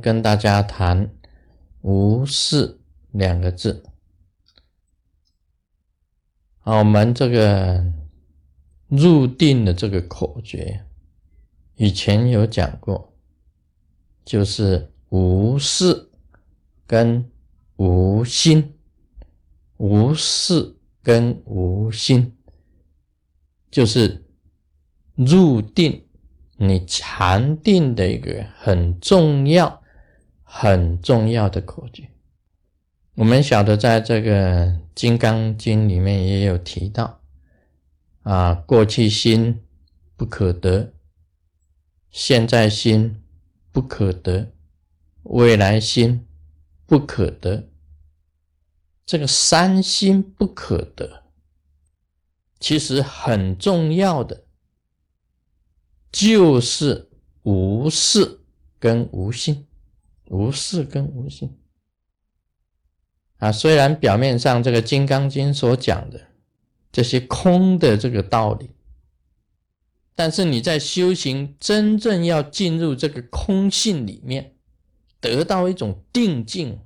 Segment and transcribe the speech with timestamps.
[0.00, 1.14] 跟大家谈
[1.82, 2.80] “无事”
[3.12, 3.84] 两个字。
[6.60, 7.84] 好，我们这个
[8.88, 10.84] 入定的这个口诀，
[11.76, 13.12] 以前有讲过，
[14.24, 16.10] 就是无事
[16.86, 17.30] 跟
[17.76, 18.74] 无心，
[19.78, 22.36] 无事跟无心，
[23.70, 24.24] 就是
[25.14, 26.06] 入定。
[26.62, 29.79] 你禅定的一个很重要、
[30.52, 32.10] 很重要的口诀，
[33.14, 37.20] 我们晓得，在这个《金刚经》里面也有提到，
[38.24, 39.62] 啊，过去心
[40.16, 40.92] 不可得，
[42.10, 43.22] 现在心
[43.70, 44.50] 不可得，
[45.22, 46.26] 未来心
[46.84, 47.68] 不可得，
[49.06, 51.22] 这个三心不可得，
[52.58, 54.44] 其实很重要的。
[56.10, 57.08] 就是
[57.44, 58.40] 无事
[58.80, 59.64] 跟无心，
[60.30, 61.58] 无事跟无心
[63.38, 63.52] 啊。
[63.52, 66.28] 虽然表面上这个《金刚经》所讲的
[66.90, 68.70] 这些空的这个道理，
[70.14, 74.54] 但是你在修行真正要进入这个空性里面，
[75.20, 76.80] 得到一种定境，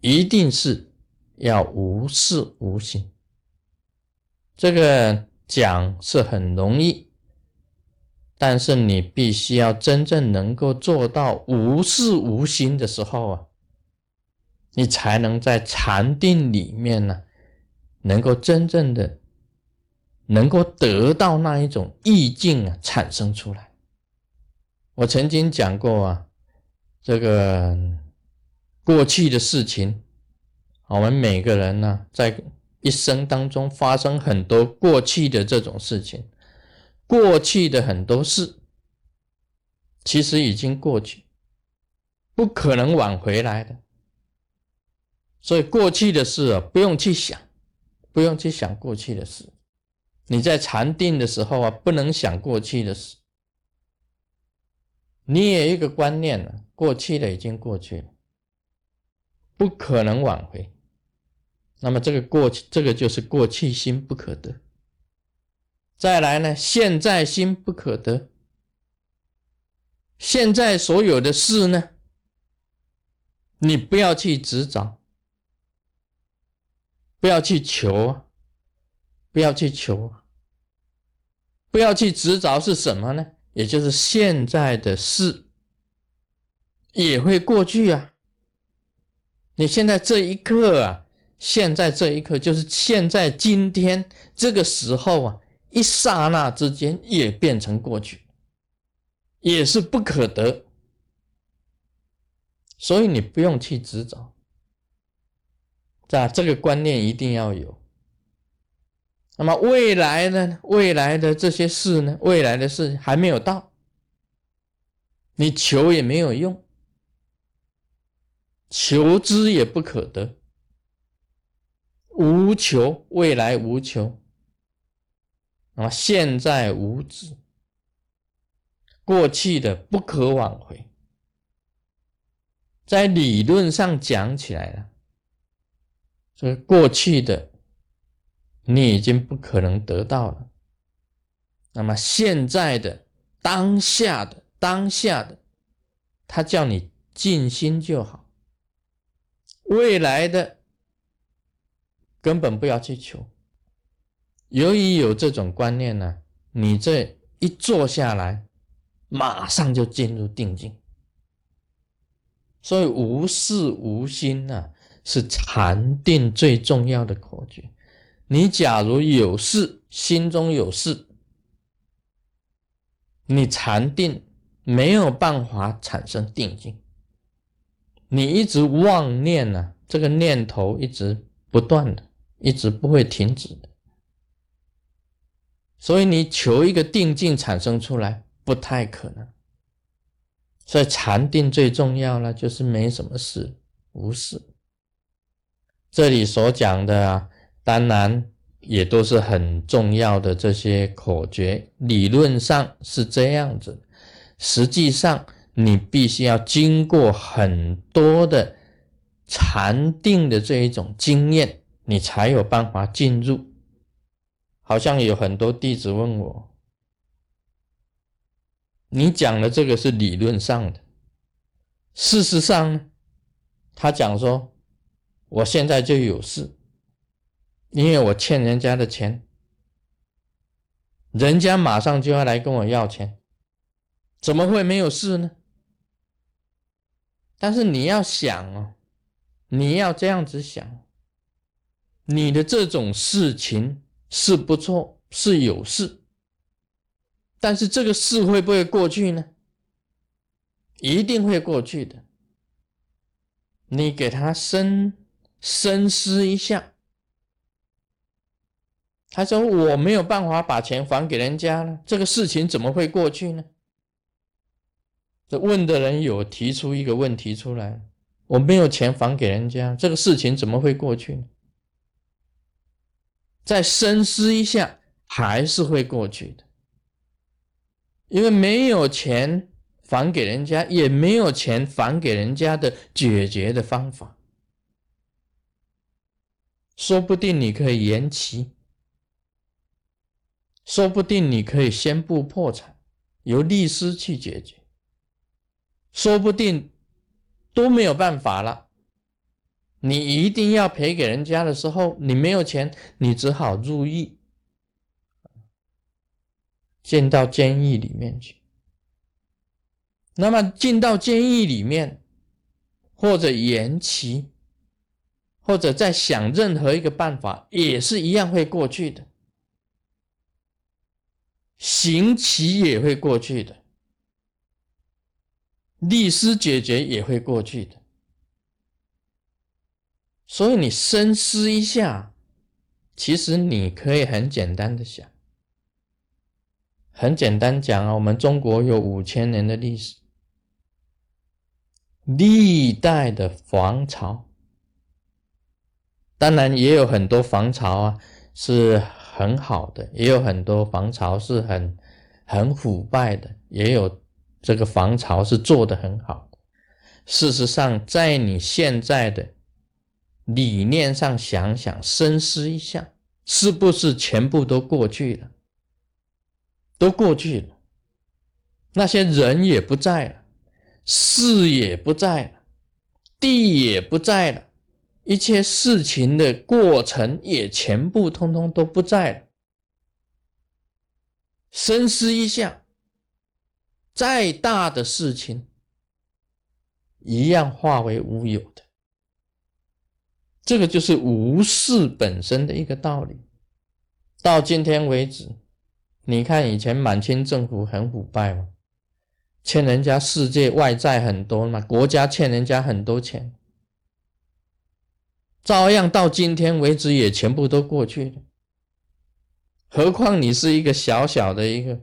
[0.00, 0.92] 一定是
[1.36, 3.10] 要无事无心。
[4.56, 7.10] 这个讲是很容易。
[8.36, 13.40] 但是你必须要真正能够做到无事无心的时候啊，
[14.74, 17.22] 你才能在禅定里面呢，
[18.02, 19.18] 能够真正的
[20.26, 23.70] 能够得到那一种意境啊产生出来。
[24.96, 26.26] 我曾经讲过啊，
[27.02, 27.76] 这个
[28.82, 30.02] 过去的事情，
[30.88, 32.42] 我们每个人呢，在
[32.80, 36.24] 一生当中发生很多过去的这种事情。
[37.14, 38.56] 过去的很多事，
[40.04, 41.22] 其实已经过去，
[42.34, 43.78] 不可能挽回来的。
[45.40, 47.40] 所以过去的事啊，不用去想，
[48.10, 49.52] 不用去想过去的事。
[50.26, 53.18] 你在禅定的时候啊，不能想过去的事。
[55.24, 58.08] 你有一个观念了，过去的已经过去了，
[59.56, 60.72] 不可能挽回。
[61.78, 64.63] 那么这个过去，这个就是过去心不可得。
[65.96, 66.54] 再来呢？
[66.54, 68.28] 现在心不可得。
[70.18, 71.90] 现在所有的事呢，
[73.58, 74.98] 你不要去执着，
[77.20, 78.22] 不要去求，
[79.32, 80.14] 不要去求，
[81.70, 83.26] 不要去执着是什么呢？
[83.52, 85.44] 也就是现在的事
[86.92, 88.12] 也会过去啊。
[89.54, 91.06] 你现在这一刻啊，
[91.38, 95.40] 现在这一刻就是现在今天这个时候啊。
[95.74, 98.20] 一刹那之间也变成过去，
[99.40, 100.64] 也是不可得，
[102.78, 104.32] 所以你不用去执着，
[106.06, 106.28] 吧？
[106.28, 107.76] 这个观念一定要有。
[109.36, 110.60] 那么未来呢？
[110.62, 112.16] 未来的这些事呢？
[112.20, 113.72] 未来的事还没有到，
[115.34, 116.64] 你求也没有用，
[118.70, 120.36] 求之也不可得，
[122.10, 124.20] 无求，未来无求。
[125.74, 127.36] 那么现在无止，
[129.04, 130.88] 过去的不可挽回，
[132.86, 134.90] 在理论上讲起来了，
[136.36, 137.50] 所以过去的
[138.62, 140.50] 你已经不可能得到了。
[141.72, 143.04] 那么现在的
[143.42, 145.38] 当下的当下的，
[146.28, 148.30] 他叫你静心就好。
[149.64, 150.58] 未来的
[152.20, 153.28] 根本不要去求。
[154.54, 156.18] 由于有这种观念呢，
[156.52, 158.44] 你这一坐下来，
[159.08, 160.76] 马上就进入定境。
[162.62, 164.70] 所以无事无心呢，
[165.02, 167.68] 是禅定最重要的口诀。
[168.28, 171.04] 你假如有事，心中有事，
[173.26, 174.22] 你禅定
[174.62, 176.78] 没有办法产生定境。
[178.06, 182.08] 你一直妄念呢，这个念头一直不断的，
[182.38, 183.68] 一直不会停止的。
[185.84, 189.28] 所以你求一个定境产生出来不太可能，
[190.64, 193.52] 所以禅定最重要了，就是没什么事，
[193.92, 194.40] 无事。
[195.90, 197.28] 这里所讲的啊，
[197.62, 198.24] 当然
[198.60, 203.78] 也都是很重要的这些口诀，理论上是这样子，
[204.38, 208.56] 实际上你必须要经过很多的
[209.26, 213.44] 禅定的这一种经验，你才有办法进入。
[214.66, 216.50] 好像有很多弟子问我
[218.88, 220.80] ：“你讲的这个是理论上的，
[221.92, 222.90] 事实上呢，
[223.74, 224.56] 他讲说，
[225.28, 226.56] 我现在就有事，
[227.70, 229.26] 因为我欠人家的钱，
[231.12, 233.18] 人家马上就要来跟我要钱，
[234.20, 235.30] 怎么会没有事呢？
[237.38, 238.74] 但是你要想哦，
[239.48, 240.82] 你要这样子想，
[242.06, 243.83] 你的这种事情
[244.16, 246.00] 是不错，是有事。
[247.40, 249.24] 但是这个事会不会过去呢？
[250.78, 252.04] 一定会过去的。
[253.66, 254.92] 你给他深
[255.40, 256.74] 深思一下。
[259.10, 263.44] 他说：“我没有办法把钱还给人家了，这个事情怎么会过去呢？”
[265.26, 267.80] 这问的人有提出一个问题出来
[268.28, 271.24] ：“我没有钱还给人家，这个事情怎么会过去呢？”
[273.44, 276.44] 再深思一下，还是会过去的。
[278.08, 279.52] 因为没有钱
[279.86, 284.16] 还给人家，也没有钱还给人家的解决的方法，
[286.76, 288.52] 说不定你可以延期，
[290.64, 292.78] 说不定你可以宣布破产，
[293.24, 294.56] 由律师去解决，
[295.92, 296.70] 说不定
[297.52, 298.68] 都没有办法了。
[299.86, 304.16] 你一定要赔给人家的时候，你没有钱，你只好入狱。
[306.82, 308.36] 进到监狱里面去，
[310.16, 312.02] 那么进到监狱里面，
[312.94, 314.30] 或者延期，
[315.40, 319.06] 或者在想任何一个办法，也是一样会过去的，
[321.58, 323.62] 刑期也会过去的，
[325.78, 327.80] 律师解决也会过去的，
[330.26, 332.12] 所以你深思一下，
[332.96, 335.06] 其实你可以很简单的想。
[336.90, 339.96] 很简单讲啊，我们中国有五千年的历史，
[342.04, 344.24] 历代的皇朝，
[346.16, 347.98] 当然也有很多皇朝啊
[348.32, 351.76] 是很好的，也有很多皇朝是很
[352.24, 354.00] 很腐败的，也有
[354.40, 356.38] 这个皇朝是做的很好的。
[357.06, 359.34] 事实上，在你现在的
[360.24, 362.92] 理念上想想，深思一下，
[363.24, 365.30] 是不是全部都过去了？
[366.76, 367.58] 都过去了，
[368.72, 370.24] 那些人也不在了，
[370.84, 372.40] 事也不在了，
[373.20, 374.48] 地也不在了，
[375.04, 379.28] 一切事情的过程也全部通通都不在了。
[381.52, 382.64] 深思一下，
[383.94, 385.46] 再大的事情，
[386.98, 388.63] 一样化为乌有的。
[390.44, 393.16] 这个就是无事本身的一个道理。
[394.22, 395.28] 到今天为止。
[396.06, 398.48] 你看以前满清政府很腐败嘛，
[399.42, 403.34] 欠人家世界外债很多嘛，国家欠人家很多钱，
[405.42, 408.22] 照样到今天为止也全部都过去了。
[409.68, 411.80] 何况你是一个小小的一个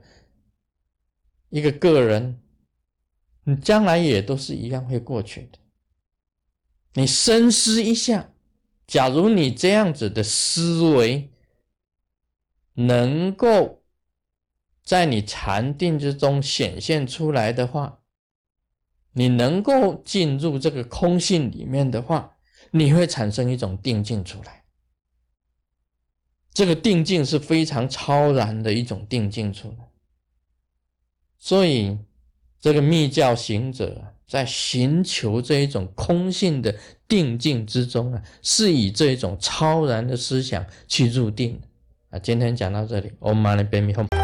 [1.50, 2.40] 一个个人，
[3.46, 5.57] 你将来也都是一样会过去的。
[6.94, 8.31] 你深思一下，
[8.92, 11.32] 假如你这样子的思维
[12.74, 13.80] 能够。
[14.84, 18.00] 在你禅定之中显现出来的话，
[19.14, 22.36] 你能够进入这个空性里面的话，
[22.71, 24.66] 你会产生一种定境出来。
[26.52, 29.92] 这个定境是非常超然的一种定境出来。
[31.38, 31.98] 所以，
[32.60, 36.73] 这个密教行者在寻求这一种空性的
[37.06, 41.68] 定境之中啊，是以这一种超然的思想去入定的
[42.11, 42.19] 啊。
[42.19, 44.20] 今天讲到这里，Om Mani Padme h m。